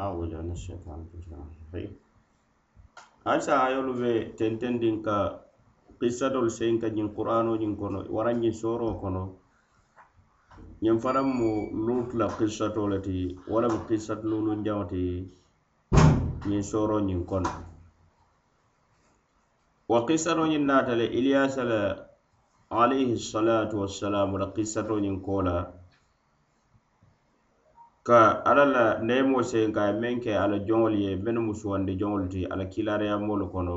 [0.00, 1.92] أعوذ من الشيطان الرجيم
[3.24, 5.40] asa ayolu be tentendin ka
[6.00, 9.22] qissatol sen ka ñin qur'ano ñin kono wara ñin soro kono
[10.84, 11.50] ñin fanaŋ mu
[11.86, 13.18] lut la qissato le ti
[13.52, 15.02] wala mu qissat lulun jaŋo ti
[16.48, 17.48] ñin soro ñin kono
[19.92, 21.80] wa qissato ñin naata le iliyasa la
[22.82, 25.56] alayhi salatu wassalamu la qissato ñin kola
[28.07, 28.19] ka
[28.49, 32.25] alla la neemoo se ka ye meŋ ke ala joŋolu ye mennu mu suwandi joŋolu
[32.33, 33.75] ti ala kilariyamolu kono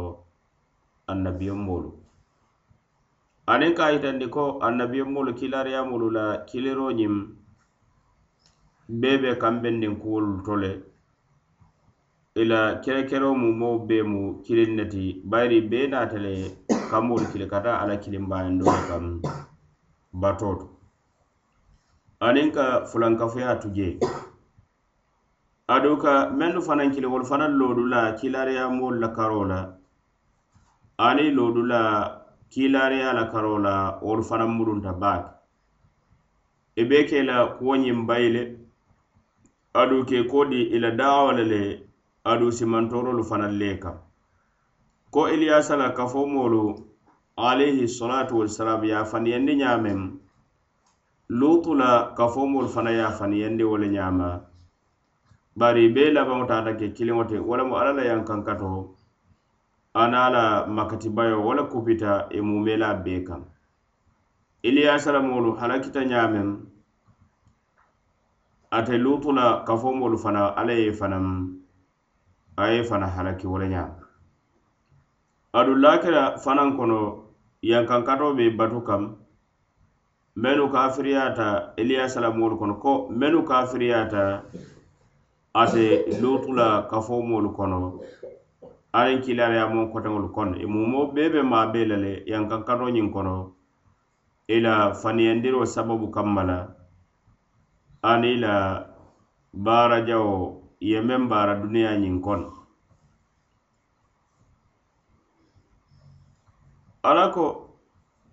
[1.10, 1.90] annabiyomoolu
[3.52, 7.14] aniŋ ka yitandi ko annabiyomoolu kilariyamolu la kiliro ñiŋ
[9.00, 10.72] bee be kambendiŋ kuwolu to le
[12.40, 16.32] ila kerekero mu moo bee mu kiliŋ ne ti bayiri bee naata le
[16.90, 19.04] kammoolu kili ka taa ala kilimbaayandoo le kaŋ
[20.20, 20.66] batoo to
[22.26, 23.88] aniŋ ka fulankafuya tu je
[25.74, 29.60] aduŋ ka mennu fanaŋ kili wolu fanaŋ loodu la kiilariya moolu la karo la
[31.06, 31.82] aniŋ loodu la
[32.52, 33.74] kiilariya la karo la
[34.06, 35.30] wolu fanaŋ murunta baake
[36.80, 38.42] i be ke la kuwo ñiŋ bayi le
[39.80, 41.62] aduŋ ke ko di i la daawo le le
[42.30, 43.96] aduŋ simantorolu fanaŋ le kaŋ
[45.14, 46.62] ko iliyasa la kafo moolu
[47.48, 50.21] alayhi salatu wasalam ye a faniyandi ñaameŋ
[51.32, 54.40] lutu la kafomolu fana ye faniyandi wo le ñaama
[55.56, 58.94] bari be labaŋo taata ke kiliŋo te wo lemu alla la yankankato
[59.94, 63.42] ana la makatibayo wo le kupita i mumela bee kaŋ
[64.62, 66.48] iliyasalamolu halakita ñaameŋ
[68.70, 71.24] ate lutu la kafomolu fana alla ye fanaŋ
[72.56, 74.04] a ye fana halaki wo le ñaama
[75.52, 76.98] adulla kela fanaŋ kono
[77.62, 79.21] yankankato be batu kam
[80.36, 84.42] menu kafiriyata eliyasa la moolu kono ko menu kafiriyata
[85.54, 88.00] ate lutu la kafo moolu kono
[88.92, 93.52] aniŋ kilariyamo koteŋolu kono i mumo bee be maa bee le le yankankato ñiŋ kono
[94.48, 96.58] i la faniyandiro sababu kamma la
[98.02, 98.54] ani i la
[99.52, 102.48] baarajawo ye meŋ baara duniya ñiŋ kono.
[107.02, 107.61] Ala ko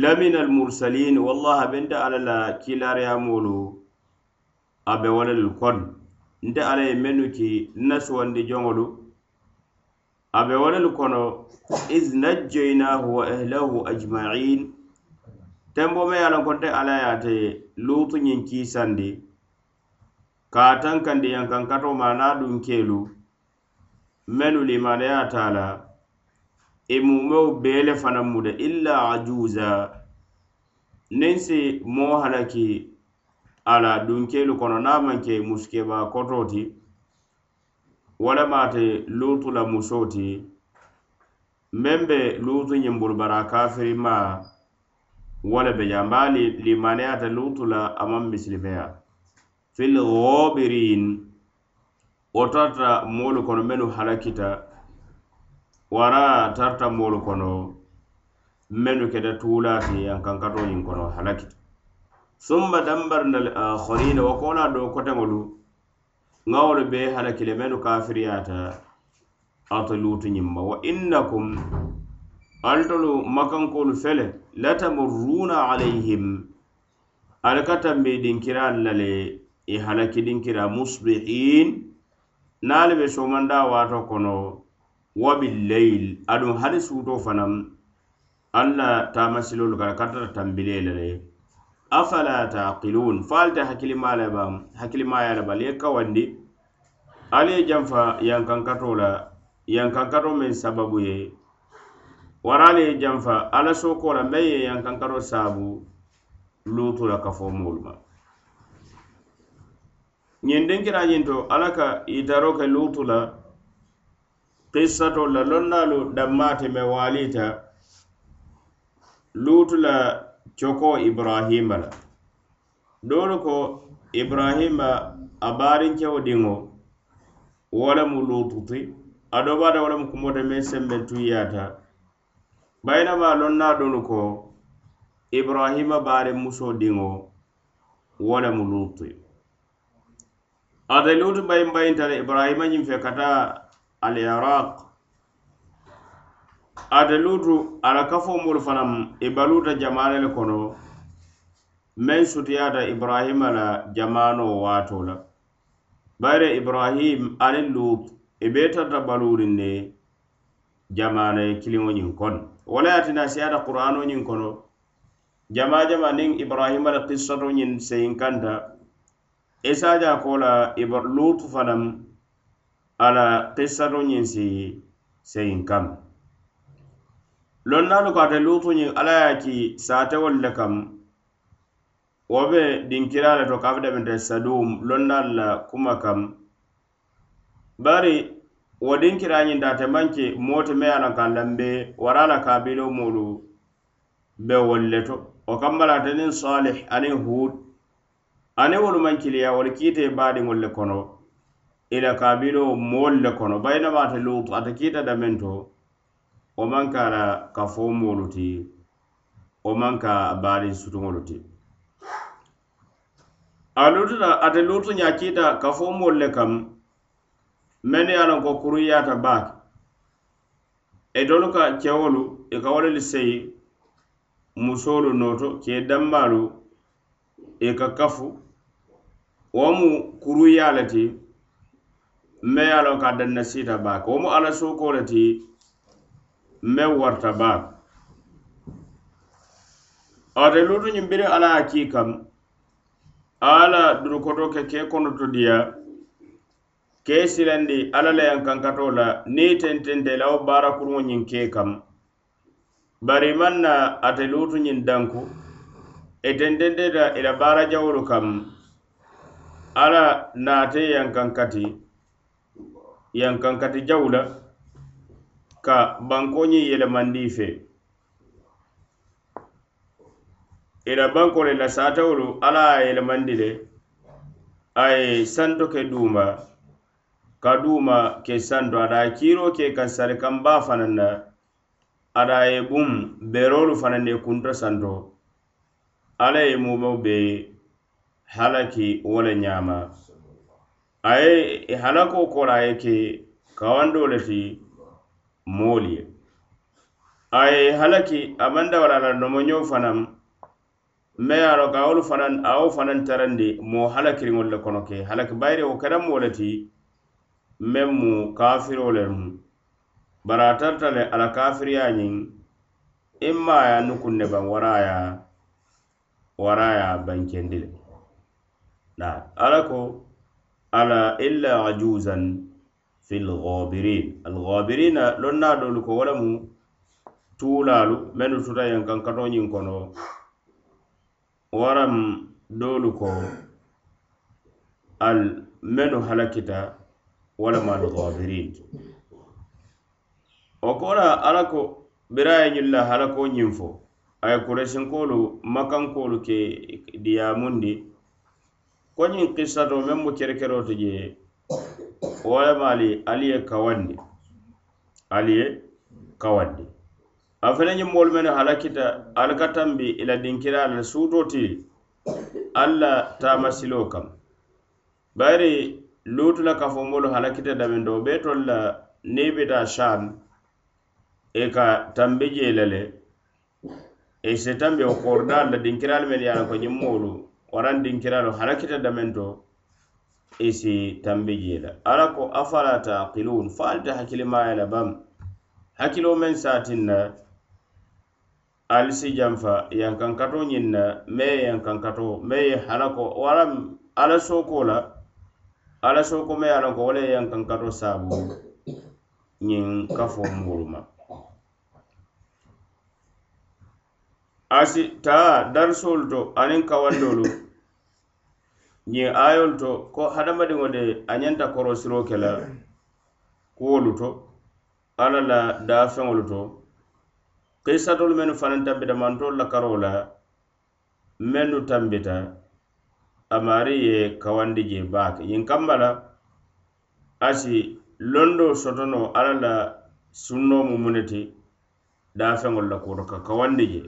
[0.00, 3.56] lamina almursalin wallahi benta ala la kilariyamolu
[4.86, 5.78] abe be walelu kon.
[6.42, 8.84] Nte ala ye mennu ki nna suwandi joŋolu
[10.32, 11.22] a be e kono
[11.96, 14.60] iz najjaynahu wa ahlahu ajmain.
[15.74, 17.34] Tembo me ye konte ala ye ate
[17.76, 19.10] lutu ñiŋ kiisandi
[20.54, 22.98] ka tankandi yankankatoma na dunkelu
[24.36, 25.66] mennu limaneyata la
[26.88, 29.68] E i mumeo bee fanaŋ mu de illa ajuza.
[31.18, 31.58] Niŋ si
[31.94, 32.66] moo halaki
[33.64, 36.62] a la dunkeelu kono niŋ a maŋ ke muskebaa koto ti
[38.24, 38.84] walama ate
[39.18, 40.26] luutu la musoo ti
[41.82, 44.28] meŋ be luutu ñiŋ burubara kafirimaa
[45.50, 46.28] wo le be jaŋ baa
[46.64, 48.84] limaneyata luutu la a maŋ misilimeya
[49.74, 51.04] fil ghobirin
[52.34, 54.48] wo tarata moolu kono mennu halakita
[55.92, 57.50] wara tarta moolu kono
[58.70, 61.56] mennu keta tuulaati yaŋ kono halakita
[62.46, 65.40] summa dambarna l akharina wo kola do koteŋolu
[66.50, 68.58] ŋawolu be halakile mennu kafiriyata
[69.76, 70.62] ate luutuñiŋ ma.
[70.70, 71.46] Wa innakum
[72.70, 74.26] altolu makankolu fele
[74.62, 76.24] latamurruna alayhim
[77.42, 79.12] ali ka tambi dinkiralu la le
[79.66, 81.68] i e halaki dinkira musbihin
[82.62, 84.34] naali be somanda waato kono
[85.16, 87.52] wa billayl aduŋ hali suuto fanaŋ
[88.52, 91.10] alla taamasilolu kara kartata tambile le le
[91.90, 94.52] afala taqilun fo ali te hakkilimaa le baŋ
[95.36, 96.24] le bali ye kawandi
[97.32, 99.32] ali ye janfa yankankato la
[99.66, 101.32] yankankato meŋ sababu ye.
[102.44, 105.86] Wara ali ye janfa alla soko la meŋ ye yankankato saabu.
[106.66, 107.92] Lutu la kafo moolu ma.
[110.44, 113.41] Ñiŋ denkirañiŋ to alla ka itaro ke lutu la
[114.72, 117.46] kissato la lonnaalu dammaate me waaliita
[119.34, 119.94] luutu la
[120.58, 121.90] coko ibrahima la.
[123.08, 123.56] Doolu ko
[124.12, 124.88] ibrahima
[125.40, 126.54] a baarinkewo diŋo
[127.72, 128.78] wo lemu luututi
[129.32, 131.64] ado baada wo lemu kumote meŋ sembeŋ tuiyaata
[132.84, 134.20] bayinama lonnaa doolu ko
[135.38, 137.10] ibrahima baariŋ muso diŋo
[138.26, 139.08] wo lemu luuti
[140.94, 143.61] ate luutu bayin bayintale ibrahima ñiŋ fe ka taa
[144.06, 144.92] aliraq.
[146.90, 148.90] Ate luutu ala kafo moolu fanaŋ
[149.20, 149.72] i e baluuta
[150.22, 150.74] le kono
[151.96, 155.16] men sutiyata ibrahima la jamano wato la
[156.20, 158.10] bayre ibrahim ani lut
[158.40, 159.92] e i bee tarta baluuriŋ ne
[160.96, 164.62] jamaane kiliŋo ñiŋ kono wala yatina siyata qur'ano ñiŋ kono
[165.50, 168.54] jama jama niŋ ibrahima la kissato ñiŋ seyin kanta
[169.62, 170.74] e isaja ko la
[171.16, 172.11] luutu fanaŋ
[172.98, 174.46] ala kissato ñiŋ si
[175.22, 175.96] seyin kam.
[177.64, 179.54] Loŋ naalu ko ate luutu ñiŋ ala ye ki
[179.86, 180.74] saatewolu le kam
[182.28, 185.02] wo be dinkira le to kafu daminte sadum loŋ
[185.36, 186.36] la kuma kam.
[187.78, 188.14] Bari
[188.80, 192.90] wo dinkira ñiŋ daate maŋ ke moo te me ye a lambe wara la kabilo
[192.90, 193.42] moolu
[194.38, 195.14] be wolu le to.
[195.46, 197.52] Wo kamma la niŋ salih aniŋ hud
[198.56, 201.21] aniŋ wolu maŋ kiliya wolu kiite baadiŋolu le kono.
[201.92, 203.58] ila kabilo moolu le kono.
[203.60, 205.68] Bayinama ate lut ate kiita damen to
[206.56, 207.24] wo man ka la
[207.54, 208.66] ka fo moolu ti
[209.64, 211.36] wo man ka baali sutuŋolu ti.
[213.76, 216.50] A lututa ate lutu ñaa kiita ka fo moolu le kam
[217.90, 219.52] mennu ye a loŋ ko kuruyaata baake.
[221.14, 223.36] E Itolu ka kewolu i e ka wo le seyi
[224.64, 226.42] musoolu nooto kee dambaalu
[227.60, 228.26] i e ka kafu.
[229.56, 229.88] Wo mu
[230.22, 231.21] kuruyaa le ti
[232.42, 234.06] me ye a loŋ ka danna siita baake.
[234.10, 235.42] Wo mu alla sookoo le ti
[236.62, 237.68] me warta baake.
[240.34, 242.26] Ate luutu ñiŋ biri alla ye kii kam
[243.40, 245.74] alla durukoto ke kee konoto diya
[247.04, 251.48] kee silandi alla la yaŋ kankato la niŋ tentente la wo baara kuruŋo ñiŋ kee
[251.50, 251.82] kam.
[253.02, 253.72] Bari i maŋ na
[254.02, 255.28] ate luutu ñiŋ danku
[256.22, 258.26] e tentente la i la baara jawolu kam
[259.74, 261.81] alla naate yaŋ kankati
[263.12, 264.22] yan kankati jaw la
[265.66, 265.76] ka
[266.08, 267.48] bankoñiŋ yelemandi fe
[270.90, 273.50] ila banko le la satawolu ala a yelemandi le
[274.74, 276.26] a ye santo ke duma
[277.40, 281.08] ka duma ke santo ada a kiiro ke ka sarikanba fanan na
[282.20, 282.88] ada a ye bum
[283.32, 284.94] berolu fanan ne kunto santo
[286.18, 287.16] ala ye mumeo be
[288.34, 289.78] halaki wo le ñaama
[291.02, 293.24] a ye e halako kola ye ke
[293.56, 294.62] kawando le ti
[295.46, 296.06] moolu ye
[297.32, 300.06] a ye halaki a maŋ dawara la nomoñoo fanaŋ
[301.18, 304.82] me ye a loŋ ka wolu fanaŋ a wo fanaŋ tarandi moo halakiriŋolu le kono
[304.84, 306.70] ke halaki bayiri wo kera moo le ti
[307.60, 309.38] meŋ mu kafiro le mu.
[310.24, 312.14] Bari a tarta le ala kafiriya ñiŋ
[313.20, 315.18] in ma a ye a nukuŋ ne baŋ wara a ye
[316.38, 317.68] wara a ye a bankendi le
[319.36, 320.01] ala ko
[320.72, 322.48] ala illa ajuzan
[323.00, 324.20] fil ghabirin.
[324.24, 326.48] Al ghabirina lon na dolu ko wala mu
[327.38, 329.92] tuulalu mennu tuta yankan kato ñiŋ kono.
[331.52, 331.94] Waram
[332.50, 333.08] doolu ko
[335.00, 335.20] al
[335.62, 336.74] menu halakita
[337.38, 338.48] walama al ghabirin.
[340.62, 341.60] Wo ko ala ko
[342.10, 343.68] bira ye ñiŋ halako ñiŋ fo
[344.22, 346.38] a ye kuresinkoolu makankoolu ke
[347.04, 347.91] diyamundi
[348.96, 350.92] ko ñiŋ kissato meŋ mu kerekero ti je
[352.24, 353.96] lema ali ali ye kawandi
[355.16, 355.46] ali ye
[356.22, 356.64] kawandi
[357.46, 358.84] a fele ñiŋ moolu halakita
[359.20, 361.44] ali ka tambi i la dinkira la suuto ti
[362.62, 364.06] alla la taamasiloo kam
[365.18, 365.52] bayiri
[366.04, 368.58] luutu la kafomolu halakita damindo bee tolu la
[369.14, 370.02] niŋ bita sham
[371.34, 372.82] i ka tambi jee la le
[374.22, 377.76] i si tambi o koordaalu la dinkiraalu menu ye a la ko ñiŋ moolu waraŋ
[377.84, 379.26] dinkiraalu halakita daminto
[380.40, 384.88] i si tambi jee la alla ko afala taaqiluun fo ali te hakkilimaaya la bam.
[385.78, 386.98] Hakkiloo meŋ saatin na
[388.76, 390.82] ali si janfa yankankato ñiŋ na
[391.16, 393.44] me ye yankankato me ye halako wara
[393.96, 394.78] ala sooko la
[395.82, 398.16] ala sooko me ye a lonko wo le ye yankankato saabu
[399.48, 399.66] ñiŋ
[399.96, 400.80] kafo muru ma
[404.60, 407.41] asi taa darisoolu to aniŋ kawandoolu
[408.90, 412.30] ñiŋ ayolu to ko hadamadiŋo de a ñanta korosiro ke la
[413.56, 414.08] kuwolu to
[414.98, 416.40] alla la daafeŋolu to
[417.64, 419.92] kisatolu mennu fanaŋ tambita mantolu la karoo la
[421.32, 422.14] mennu tambita
[423.30, 425.22] amaari ye kawandi je baake.
[425.30, 425.88] Ñiŋ kamba la
[427.28, 427.78] asi
[428.12, 429.54] londo sotono alla la
[430.10, 431.34] sunno mu muneti ti
[432.18, 433.82] daafeŋolu la kuwoto ka kawandi je.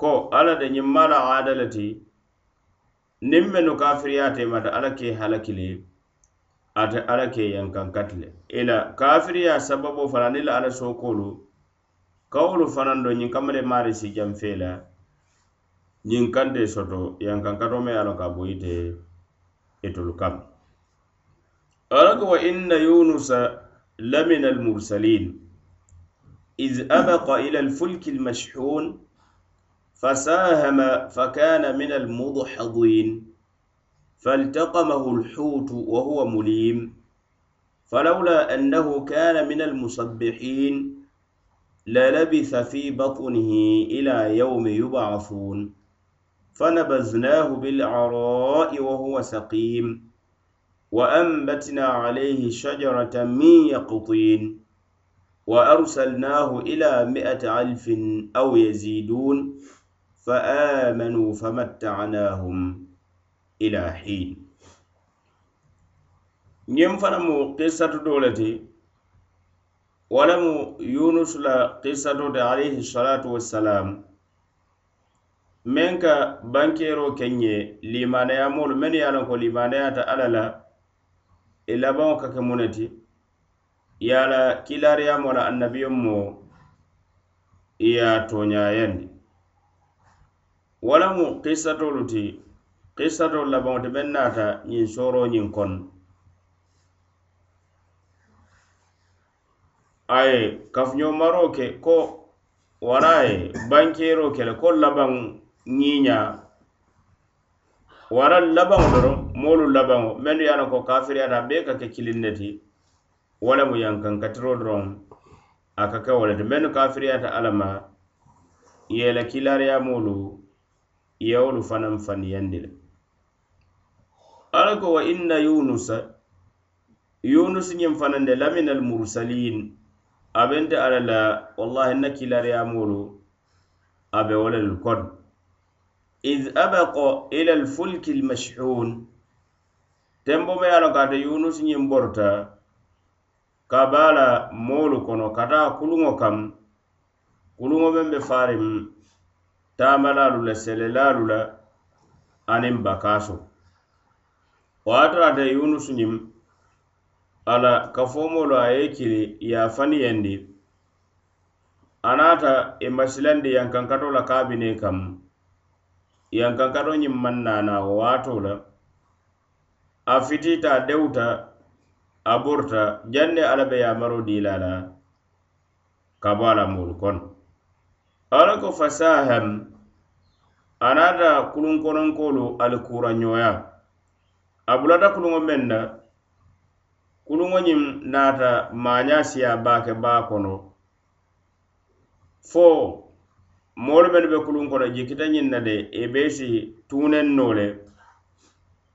[0.00, 1.86] Ko alla de ñiŋ maa la aada le ti
[3.22, 5.84] niŋ mennu kafiriyate mata alla ke halakili
[6.74, 11.28] ate alla ke yankankati le ila kafiriya sababo fana ni la alla sokolu
[12.30, 14.70] kawolu fanaŋ do ñiŋ kamale mari si janfe la
[16.08, 18.96] ñiŋ kante soto yankankato me ye a loŋ ka boyite
[19.82, 20.34] itolu kam.
[21.90, 23.38] Alako wa inna yunusa
[23.98, 25.24] lamina almursalin
[26.56, 28.84] iz abaqa ila alfulki almashhun
[30.02, 33.26] فساهم فكان من المضحضين.
[34.18, 36.94] فالتقمه الحوت وهو مليم.
[37.86, 41.04] فلولا أنه كان من المصبحين
[41.86, 43.52] للبث في بطنه
[43.90, 45.72] إلى يوم يبعثون.
[46.54, 50.10] فنبذناه بالعراء وهو سقيم.
[50.92, 54.60] وأنبتنا عليه شجرة من يقطين.
[55.46, 57.90] وأرسلناه إلى مئة ألف
[58.36, 59.60] أو يزيدون.
[60.25, 62.87] فآمنوا فمتعناهم
[63.61, 64.47] إلى حين
[66.67, 68.51] ينفنم قصة دولتي
[70.09, 70.43] ولم
[70.79, 74.05] يونس لا قصة عليه الصلاة والسلام
[75.65, 80.43] meŋ ka bankero kenye limanayamolu mennu ye a loŋ ko limanayata alla la
[81.65, 82.85] i labaŋo ka ke mune ti
[83.99, 86.17] ye a la kilariyamo la annabiyon mo
[87.79, 89.08] i ye a toñayandi
[90.82, 92.40] walamu kisatolu ti
[92.96, 95.78] kisatolu labaŋo ti meŋ naata ñiŋ soro ñiŋ kono.
[100.08, 100.38] Aye
[100.74, 101.96] kafuñomaro ke ko
[102.88, 105.12] wara ye bankero ke le ko labaŋ
[105.78, 106.18] ñiiña.
[108.10, 112.30] Wara labaŋo doro moolu labaŋo mennu ye a ko kafiriyata bee ka ke kiliŋ ne
[112.38, 112.48] ti
[113.40, 114.84] wo lemu yankankatiro doroŋ
[115.76, 116.42] a ka ke wo le ti.
[116.42, 117.68] Mennu kafiriyata alla ma
[118.88, 119.22] ye la
[121.20, 122.70] i ye wolu fanaŋ faniyandi le
[124.58, 125.96] ala ko wa inna yunusa
[127.32, 129.56] yunusu ñiŋ fanaŋ de lamina al mursalin
[130.32, 131.20] abente ala la
[131.58, 132.98] wallahi nna kilariyamolu
[134.18, 135.06] abe wo lelu kono
[136.32, 138.10] id abaqo ila al fulki
[140.24, 142.28] tembo me yalo a yunus ka ñiŋ borta
[143.70, 146.36] ka bala moolu kono kata kuluŋo kam
[147.58, 148.64] kuluŋo meŋ be farim
[149.80, 151.40] taamalaalu la selelaalu la
[152.52, 153.36] aniŋ bakaaso
[154.86, 156.12] wo a tarata yunusu ñiŋ
[157.52, 157.56] a
[157.94, 159.22] kafoomolu a ye kili
[159.52, 160.34] yaafaniyandi
[162.08, 164.98] a naata e i masilandi yankankato la kaabine kam
[166.38, 168.54] yankankato ñiŋ maŋ naana wo waato la.
[170.06, 171.26] A fitiita a dewuta
[172.24, 172.82] a borta
[173.12, 174.72] janne alla be yaamaro diila la
[176.22, 177.39] ka bo a la moolu kono.
[178.30, 179.66] ala ko fasaham
[180.80, 183.50] anata kulunkononkolu ali kuraɲoya
[184.66, 185.78] a bulata kuluŋo meŋ na
[187.26, 187.80] kuluŋo ñiŋ
[188.12, 188.50] naata
[188.84, 190.54] maaña siya baake baa kono
[192.50, 192.66] fo
[193.84, 196.48] moolu mennu be kuluŋ kono jikita ñiŋ na de e i be si
[196.88, 197.66] tuuneŋ noo le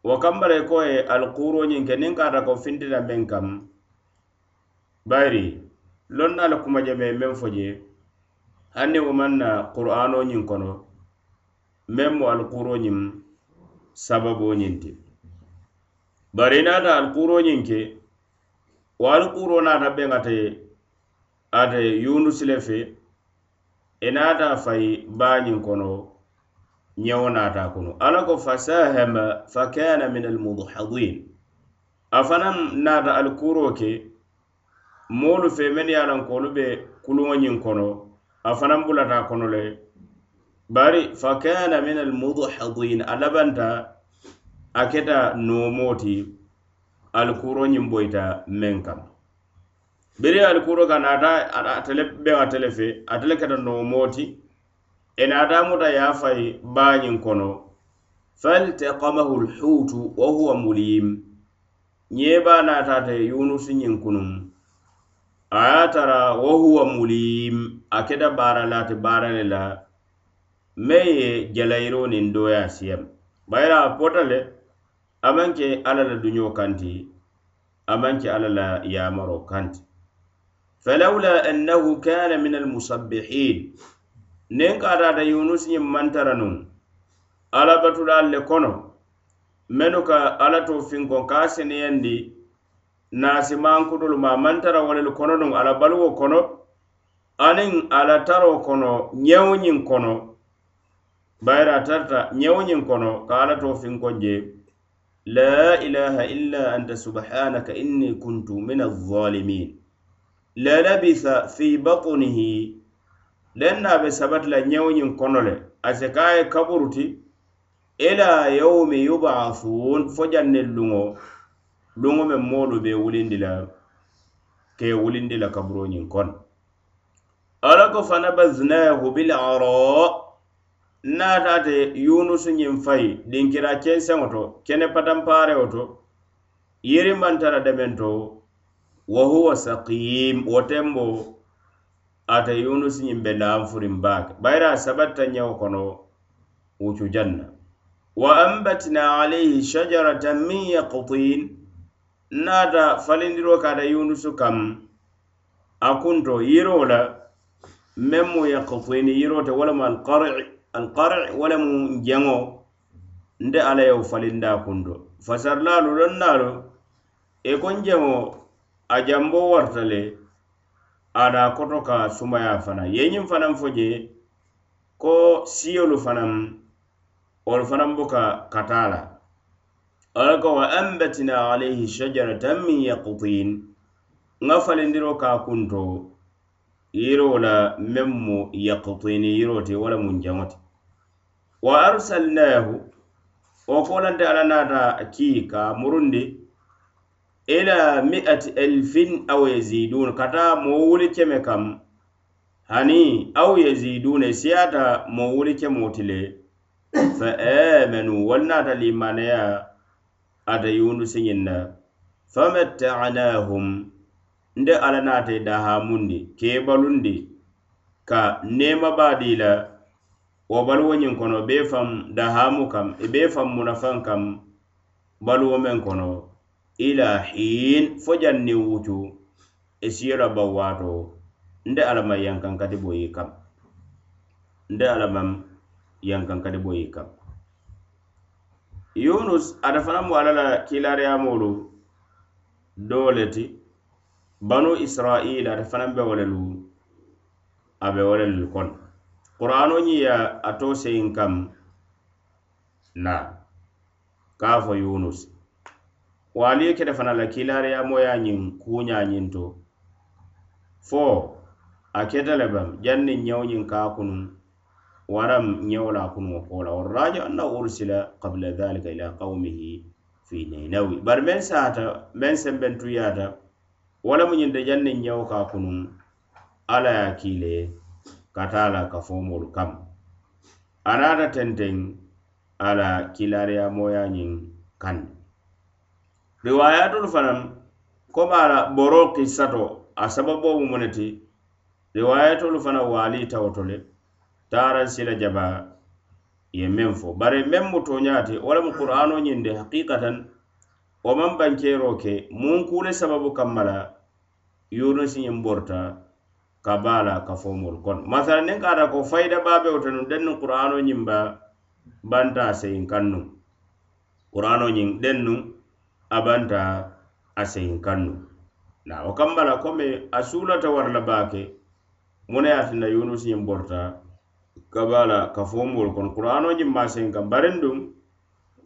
[0.07, 3.47] wo kamba le ko ye alikuuro ñiŋ ke niŋ kaata ko fintina meŋ kam
[5.09, 5.45] bayiri
[6.17, 7.67] loŋ na ali kumajame meŋ fo je
[8.75, 10.71] hanni wo maŋ na qur'ano ñiŋ kono
[11.95, 12.97] meŋ mu alkuro ñiŋ
[14.03, 14.91] sababo ñiŋ ti.
[16.35, 17.79] Bari naata alkuro ñiŋ ke
[18.99, 20.35] wo alkuro naata beŋ ate
[21.61, 22.77] ate yunusi le fe
[24.01, 24.89] e i naata fayi
[25.19, 25.89] baa kono
[27.05, 31.15] ñewo naata kono alla ko fasahama fa kana min almudhadin
[32.11, 32.55] a fanaŋ
[32.85, 33.89] naata alkuro ke
[35.09, 36.65] moolu fe men ye a lanko olu be
[37.03, 38.04] kuluŋo ñiŋ kono
[38.47, 39.63] a fanaŋ bulata kono le
[40.75, 43.67] bari fakana min almudhadin a labanta
[44.73, 46.13] a keta noomoo ti
[47.19, 48.23] alikuuro ñiŋ boyita
[48.59, 48.99] meŋ kam
[50.21, 51.31] biri alikuro ka nata
[51.79, 52.67] atele beŋ atele
[53.13, 54.25] atele keta nomoti
[55.69, 55.87] muta
[56.75, 57.49] bañin kono
[58.41, 61.07] faltaqamahu lhutu wa huwa mulim.
[62.11, 63.95] Ñeba natate yunusi ñin
[65.51, 69.81] a ye tara wo huwa mulim a keta baara laati bara ne la
[70.77, 73.07] meŋ ye jalayiro niŋ dooya siyam.
[73.47, 74.39] Bayra potale
[75.21, 77.07] amanke alala dunyo kanti
[77.87, 79.79] amanke alala ya maro kanti.
[80.83, 83.77] Falawla annahu kana min almusabbihin
[84.49, 86.65] niŋ ka da yunus ni maŋ tara nuŋ
[87.51, 88.91] alla le kono
[89.69, 91.47] menuka ka alla to finkoŋ ka a
[93.21, 96.39] naasimankuɗolu ma mantara wolelu kono nuŋ ala baluwo kono
[97.47, 98.91] aniŋ ala taro kono
[99.25, 100.13] ñewñiŋ kono
[101.45, 104.33] bayira a tarta ñewñiŋ kono ka ala to finkon je
[105.35, 109.67] la ilaha illa anta subhanaka inni kuntu min alzalimin
[110.63, 112.51] lalabitha fi batunihi
[113.59, 115.53] lenna be sabati la ñewñiŋ kono le
[115.87, 117.05] ase ka a ye kaburuti
[117.97, 121.15] ila yawmi yubathun fo jannel luŋo
[122.01, 123.51] luŋo meŋ moolu be wulindi la
[124.77, 126.33] ke wulindi la kaburoñiŋ kono
[127.69, 129.75] ala ko fanabaznahu bilara
[131.17, 131.75] naataate
[132.05, 135.83] yunusu ñiŋ fayi dinkira kenseŋo to kene patanpaareo to
[136.83, 138.41] yirimantara demen to
[139.07, 141.05] wa huwa sakim wo tembo
[142.27, 145.81] ate yunusu ñiŋ be laanfurin baake bayira sabatta ñewo kono
[146.79, 147.45] wucu janna.
[148.15, 151.54] Wa ambatna alayhi shajaratan min yaqtin
[152.43, 154.87] naata falindiro kaata yunusu kam
[155.79, 157.15] a kunto yiro la
[157.97, 162.37] meŋ mu yakfini yiro te walamu alqari walamu jeŋo
[163.39, 165.07] nte alla ye falinda kunto.
[165.25, 166.63] Fasarilaalu lonnaalu
[167.43, 168.35] e kon jeŋo
[168.89, 170.17] a jambo warta le
[171.13, 172.83] ada koto ka sumaya fana.
[172.87, 174.11] Ye ñiŋ fanaŋ fo je
[174.97, 176.31] ko siyolu fanaŋ
[177.45, 179.14] wolu fanaŋ buka kataa la
[180.15, 183.49] alla ko wa ambatina alayhi shajaratan min yaqutin
[184.47, 186.11] ŋa falindiro ka kunto
[186.93, 190.45] yiro la meŋ mu yaqutini yiro ti wala mu jaŋo
[191.65, 192.73] wa arsalnahu
[193.67, 194.81] wo kolante ala nata
[195.13, 196.23] ki ka murundi
[197.57, 201.63] ila miati elfin aw yazidun kata mo wuli keme kam
[202.71, 204.83] hani aw yazidun siyata
[205.15, 206.19] mo wuli kemoti le
[207.19, 207.29] fa
[207.83, 209.74] amanu wal nata limaneya
[210.53, 211.55] ata yunusi ñiŋ na
[212.33, 213.65] famattanahum.
[214.55, 217.15] Nde ala naata dahamundi kebalundi
[218.09, 219.51] ka nema baadi la
[220.49, 224.21] wo baluwo ñiŋ kono be fam dahamu kam i be fam munafaŋ kam
[225.25, 226.09] baluwo meŋ kono
[226.87, 228.97] ila hin fo janni wutu
[229.81, 230.91] i e siyora baw waato.
[231.65, 233.29] Nde alama maŋ yankankati boyi kam.
[234.73, 235.43] Nde alamam maŋ
[236.09, 237.07] yankankati boyi kam.
[238.95, 241.49] yunus ata fanaŋ mu alla la kilariyamolu
[242.89, 243.43] doo le ti
[244.49, 246.41] banu israila ata fanaŋ be wo le lu
[247.85, 248.71] a be wo le kono
[249.37, 251.33] qur'ano ñiya ye a to seyin kam
[252.95, 253.13] na
[254.37, 255.27] ka fo yunus.
[256.35, 259.03] Waali kete fana la kiilaariyamoo ye a ñiŋ kuuñaa
[259.33, 259.43] to.
[260.87, 261.35] Fo
[261.93, 263.89] a keta le bam janni ñewo ñiŋ ka a
[265.07, 269.71] waram ñewla kunuŋo kola warraji anna ursila qabla dhalika ila qaumihi
[270.27, 271.83] fi nainawi bari men saata
[272.19, 273.25] meŋ sembentuyata
[274.05, 275.77] wo lemu ñinta janni ñewo ka kunuŋ
[276.73, 277.53] alla ye kiile
[278.35, 279.69] ka taa la kafomolu kam.
[280.89, 281.75] A naata tenteŋ
[282.67, 284.31] ala kilaariyamoyañiŋ
[284.81, 285.07] kandi
[286.45, 287.39] riwayatolu fanaŋ
[288.15, 289.63] komi a boro kissato
[289.95, 290.77] a sababoo mu mu
[291.95, 293.77] riwayatolu fana wali to le
[294.51, 295.75] taran sila jaba
[296.53, 297.13] ye men fo.
[297.13, 300.15] Bari men mu tooñaate wala mu qur'ano ñinde haqiqatan
[301.03, 303.93] wo man bankero ke mun kule sababu kammala
[304.71, 306.01] yunusi ñiŋ borta
[306.65, 308.03] ka bala ka fomol kon.
[308.09, 311.17] Masala nin kata ata ko fayida baabeo te nuŋ dennu qur'ano ñiŋ ba
[312.03, 313.25] banta seyin kannu nuŋ
[314.33, 315.35] qur'ano ñiŋ dennu
[316.09, 316.61] a banta
[317.35, 318.01] a seyin kaŋ
[318.85, 321.41] na o kamma kome komi a suulata wara baake
[322.29, 322.87] mune ye a tinna
[323.45, 324.04] borta
[324.75, 327.55] gabala ka fo moolu kono qur'ano ñiŋ maaseŋ kaŋ bariŋ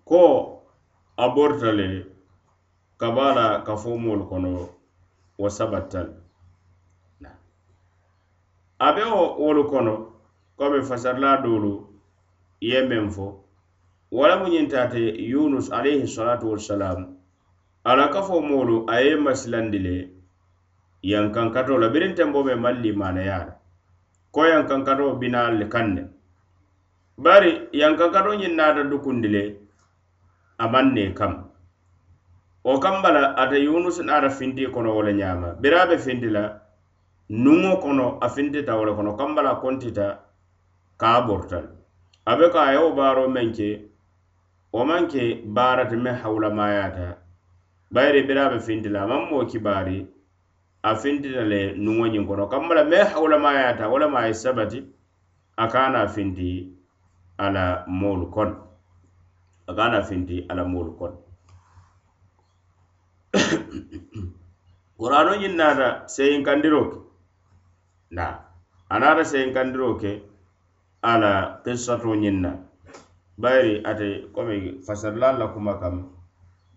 [0.09, 0.21] ko
[1.23, 1.89] a borita le
[2.99, 4.69] kabala ka fomol kono
[5.39, 7.29] wo sabatta le
[8.85, 9.93] a be wo wolu kono
[10.57, 11.73] komi fasarla dolu
[12.69, 13.25] ye meŋ fo
[14.17, 14.65] wala le mu ñiŋ
[15.31, 16.99] yunus alayhi salatu wassalam
[17.89, 19.95] ala ka fo moolu a ye masilandi le
[21.11, 23.58] yankankato la biriŋ tenbo be maŋ limaneya la
[24.31, 26.03] ko yankankato binaalu le kanne
[27.17, 29.43] bari yankankato ñin naata dukundi le
[30.57, 31.33] a man ne kam
[32.63, 36.43] wo kambala ata yunus yunusu naata finti kono wo le ñama biri be finti la
[37.29, 40.19] nuŋo kono a fintita wo le kono kambala kontita
[40.97, 41.65] ka bortal.
[42.25, 43.69] A be ka a yewo baaro meŋ ke
[44.73, 45.23] wo maŋ ke
[45.55, 47.07] baarati meŋ hawulamayaata
[47.93, 49.97] bayiri biri a be finti la a maŋ moo kibaari
[50.81, 54.79] a fintita le nuŋo ñiŋ kono kamma la mee hawulamayata wo lema ye sabati
[55.57, 56.49] a kana finti
[57.37, 57.63] a la
[57.99, 58.55] moolu kono
[59.67, 61.17] a kana finti a la moolu kono
[64.99, 66.97] qur'ano ñiŋ naata seyinkandiro ke?
[68.11, 68.25] Na.
[68.89, 70.11] A naata seyinkandiro ke
[71.01, 71.31] a la
[71.63, 72.51] kissato ñiŋ na.
[73.41, 75.95] Bayiri ate komi fasarilaal la kuma kam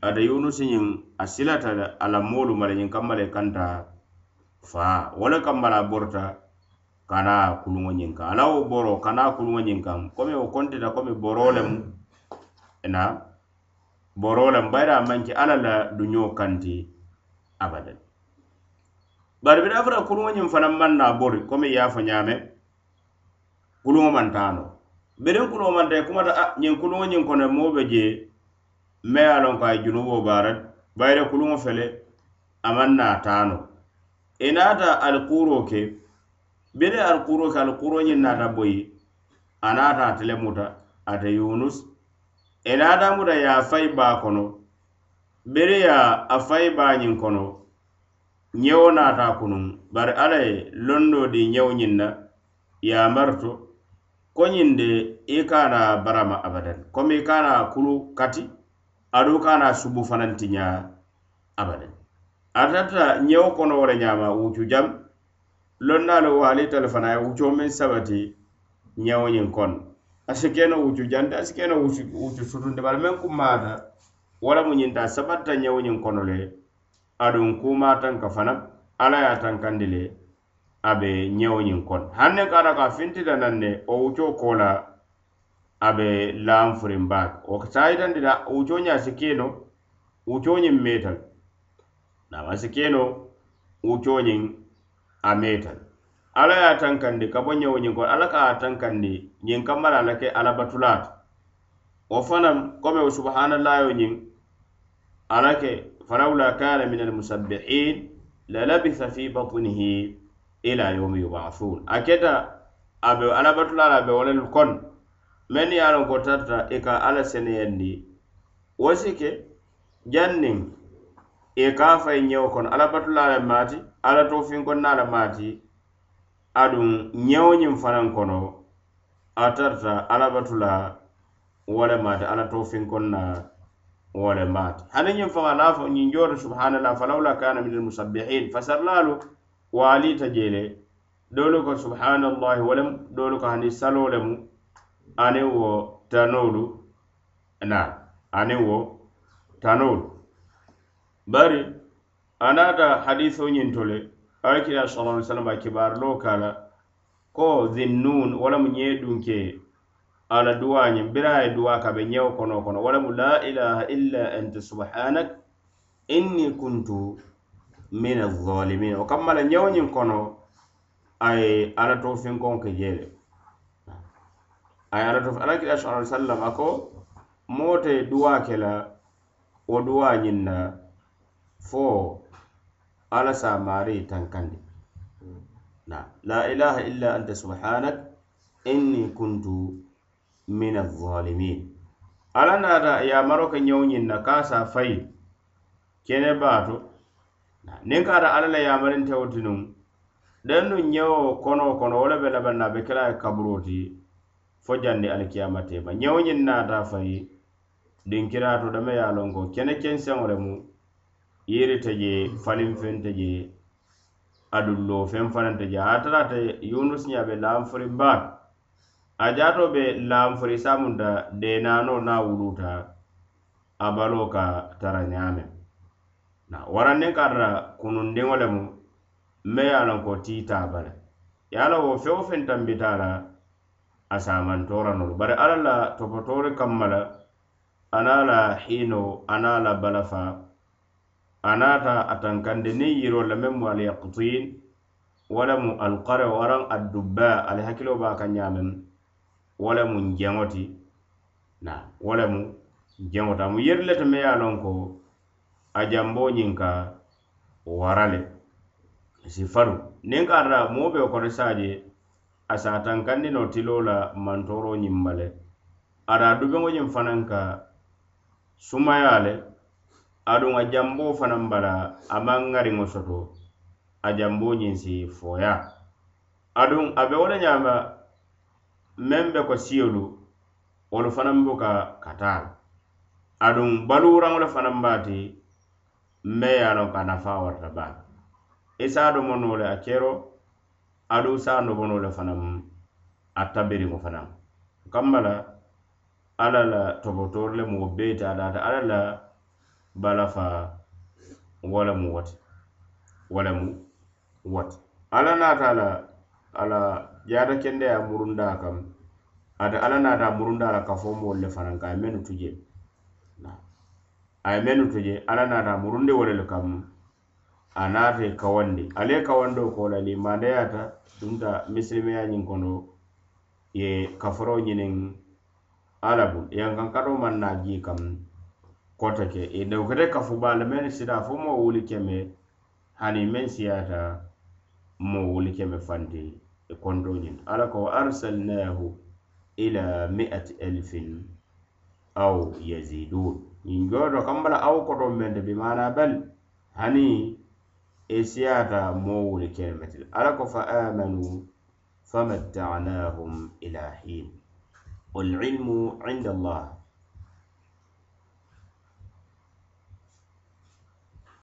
[0.07, 0.85] ate yunusi ñiŋ
[1.19, 3.92] a silata a la moolu ma le ñiŋ kamma le kanta
[4.63, 6.25] faa wo le kamba la borta
[7.11, 11.13] kana kuluŋo ñiŋ kaŋ ala wo boro kana kuluŋo ñiŋ kaŋ komi wo kontita komi
[11.23, 11.77] boro lemu
[12.95, 13.03] na
[14.17, 16.75] boro lemu bayiri a manke alla la duñoo kanti
[17.59, 17.99] abadan.
[19.43, 22.35] Bari bida fota kuluŋo ñiŋ fanaŋ maŋ na bori komi ye a fo ñaame
[23.85, 24.63] kuluŋo maŋ taano
[25.23, 28.05] biriŋ kuluŋo maŋ taa kumata a ñiŋ kuluŋo ñiŋ kono moo be je
[29.13, 30.53] me ye a loŋ ko a ye junuboo baara
[30.99, 31.85] bayiri kuluŋo fele
[32.63, 33.72] a maŋ na taano
[34.47, 35.81] i naata alikuuro ke
[36.75, 38.79] bede alikuuro ke alikuuro ñiŋ naata boyi
[39.63, 40.67] a naata ate le muta
[41.07, 41.77] ate yunus.
[42.65, 44.43] I naata muta ye a fayi baa kono
[45.55, 45.89] bere ye
[46.35, 47.43] a fayi baa ñiŋ kono
[48.63, 52.07] ñewo naata kunuŋ bari alla ye londo di ñewo ñiŋ na
[52.87, 53.51] ye a marito
[54.37, 54.89] ko ñiŋ de
[55.27, 56.79] i kana barama abadan.
[56.95, 58.43] Komi i kana kulu kati
[59.13, 60.77] aduŋ kana subu fanaŋ ti ñaa
[61.61, 61.93] abadan.
[62.55, 65.03] atata ñewo kono wo le ñama wucu jam.
[65.81, 68.21] Lonnaalu waalitolu fana ye wucoo meŋ sabati
[69.05, 69.77] ñewo ñiŋ kono
[70.31, 73.73] asi keno wucu jante asi keno wucu, wucu sutunde bari meŋ kummaata
[74.43, 76.53] wo le mu ñinta sabatta ñewo ñiŋ kono le
[77.19, 78.53] aduŋ kuma tanka fana
[78.99, 80.03] alla ye tankandi le
[80.83, 84.55] a be ñewo ñiŋ kono hanne ka ata ka fintita naŋ ne wo wucoo koo
[84.55, 84.71] la
[85.81, 89.47] a be laanfurin baake wo sayitandi la wucoo ñaa si keno
[90.27, 91.32] wucoo ñiŋ meeta le
[92.33, 93.03] namansi keno
[93.85, 94.41] wucoñiŋ
[95.23, 95.79] a metan
[96.41, 99.13] alla ye a tankandi ka bo ñewo ñiŋ ko ala ka a tankandi
[99.45, 100.79] ñiŋ kammala la ke alla to
[102.11, 104.13] wo fanaŋ komi wo subhanallayo ñiŋ
[105.29, 105.71] alla ke
[106.09, 107.97] falawla kana min almusabbihin
[108.49, 110.17] lalabitha fi batnihi
[110.63, 111.83] ila yaumi yubathun.
[111.87, 112.35] A keta
[113.03, 114.81] a be alabatula la be wolelu kono
[115.53, 117.93] meŋ ye a loŋ ko tarta i ka ala seneyandi
[118.79, 119.31] wo si ke
[121.57, 125.61] i ka a fayi ñeo kono alabatula le maati ala tofinkonna le maati
[126.55, 126.89] aduŋ
[127.29, 128.65] ñeo ñiŋ fanaŋ kono
[129.37, 130.97] a tarta alabatula
[131.69, 133.21] wo le maati ala tofinkonna
[134.15, 134.85] wo le maati.
[134.93, 139.19] Hani ñiŋ faŋa la fo ñiŋ jooto subhanallah falawla kana min almusabbihin fasarlaalu
[139.73, 140.63] waaliita jee le
[141.31, 144.49] doolu ko subhanallahi wo lemu doolu ko hani saloo lemu
[145.17, 146.65] aniŋ wo tanoolu
[147.65, 147.81] na
[148.33, 148.79] aniŋ wo
[149.61, 150.12] tanoolu.
[151.27, 151.67] bari
[152.41, 154.11] a naata hadiso ñinto le
[154.43, 156.51] alakira sallallahu alaihi wasallam a kibaarilo ka la
[157.33, 159.61] ko zinnun wala mu ñee dunke
[160.29, 163.87] ala duwa ñiŋ bira ye duwa ka be ñewo kono kono wala mu la ilaha
[163.87, 165.39] illa anta subhanak
[166.09, 167.17] inni kuntu
[167.93, 170.37] min azalimin o kamma la ñewo ñiŋ kono
[171.21, 173.07] a ye ala to finkoŋo ke jee le
[174.91, 176.69] a ye ala to alakira sallallahu alaihi wasallam a ko
[177.49, 178.91] moo te duwa ke la
[179.69, 180.82] wo duwa ñiŋ na
[181.69, 182.21] fo
[183.11, 184.59] ala sa maari tankandi
[185.87, 187.97] na la ilaha illa anta subhanak
[188.65, 189.83] inni kuntu
[190.49, 191.69] min alzalimin.
[192.35, 195.07] Ala naata yamaro ke ñewo ñiŋ na ka sa fayi
[196.07, 196.77] kene baato.
[197.85, 199.59] Niŋ kaata alla la yamarintewol ti nuŋ
[200.45, 203.79] dennu ñewo kono kono wo le be labaŋ na be kela ye kaburo ti
[204.65, 207.29] fo jandi alikiyama tema ñewo ñiŋ naata fayi
[208.07, 210.72] dinkirato dame ye a lonko kene kenseŋo le mu.
[211.47, 213.51] yerita je falin fente je
[214.53, 216.37] adullo feŋ fananta je a tarata
[216.73, 218.29] yunus ña be lanforin baalu
[219.19, 221.09] a jaato be lanfori samunta
[221.41, 222.73] denano na wuluta
[223.79, 224.45] a balo ka
[224.81, 225.45] tara ñaame
[226.51, 227.49] na warannin karra
[227.81, 228.63] kunundiŋo lemu
[229.55, 230.93] me ye a loŋ ko tiita bala
[231.53, 233.11] ye a la wo feŋ wo feŋ tambita la
[234.15, 237.01] a samantora nolu bari alla la topotori kamma la
[237.97, 240.52] ana la hiino ana la balafa
[241.43, 244.43] anata atankande niŋ yiro lameŋ mu alyakutin
[245.35, 248.69] walamu alkare waraŋ addubba ali hakkilo be a ka ñameŋ
[249.59, 250.63] walamu njeŋo ti
[251.65, 252.41] na walamu
[253.13, 254.71] jeŋo ta mu yeri le teme ye a loŋ ko
[255.75, 256.71] a jambo ñiŋ ka
[257.67, 258.21] wara le
[259.27, 259.75] si faru.
[260.03, 261.83] Niŋ ka ata moo be kono saaje
[262.49, 265.27] a se tankandi no tilo la mantoro ñiŋ ma le
[266.07, 267.41] ada dubeŋo ñiŋ fanaŋ ka
[268.59, 269.52] sumaya le
[270.31, 271.75] aduŋ a jambo fanaŋ bala
[272.09, 273.19] a maŋ ŋariŋo soto
[274.07, 275.53] a jambo ñiŋ si fooya
[276.63, 277.75] aduŋ a be wo le ñaama
[279.09, 280.05] meŋ be ko siyolu
[280.93, 281.71] wolu fanaŋ buka
[282.05, 282.51] ka taa la
[283.47, 285.19] aduŋ baluuraŋo le fanaŋ baati
[286.39, 287.93] me ye a loŋ ko a nafaa warata baa
[288.79, 290.13] e i se a domo noo le a kero
[291.17, 292.41] aduŋ se a nobo noo le fanaŋ
[293.41, 294.27] a tabiriŋo fanaŋ
[294.93, 295.35] kamma la
[296.45, 299.01] alla la tobotoori le moo bee te a daata alla la
[299.95, 300.45] bala fa
[301.63, 302.29] wala mu wat.
[303.33, 303.73] Wala mu
[304.45, 304.77] wati
[305.11, 305.89] ala naata ala
[306.53, 306.79] ala
[307.25, 308.93] jaata kende ya murunda kam.
[309.59, 312.51] Ata ala naata murunda la ka fo moolu le fanaŋ ka a mennu tu je
[314.45, 314.99] a ye mennu tu
[315.31, 316.93] ala naata murunde wo le kam.
[317.75, 322.85] A naata kawandi ale ye kawandoo ko la li mandeyata dunta misilimeya ñiŋ kono
[323.73, 323.89] ye
[324.21, 324.93] kafaro ñiniŋ
[326.03, 327.99] alabu bulu yankankatoo maŋ naa jii kam.
[329.03, 332.19] Kota ke i dewkete kafuba le meŋ sita fo moo wuli keme
[333.01, 334.01] hani meŋ siyata
[335.11, 336.23] moo wuli keme fanti
[336.73, 338.87] i konto ñiŋ alla ko arsalnahu
[339.65, 339.85] ila
[340.17, 341.09] miati elfin
[342.25, 342.37] aw
[342.71, 343.35] yazidun
[343.67, 346.13] ñiŋ joto kambala aw koto mente bi mana bal
[346.79, 347.07] hani
[348.09, 351.27] i siyata moo wuli keme ti alla ko fa amanu
[352.13, 354.27] فمتعناهم إلى حين
[355.15, 355.69] والعلم
[356.07, 356.82] عند الله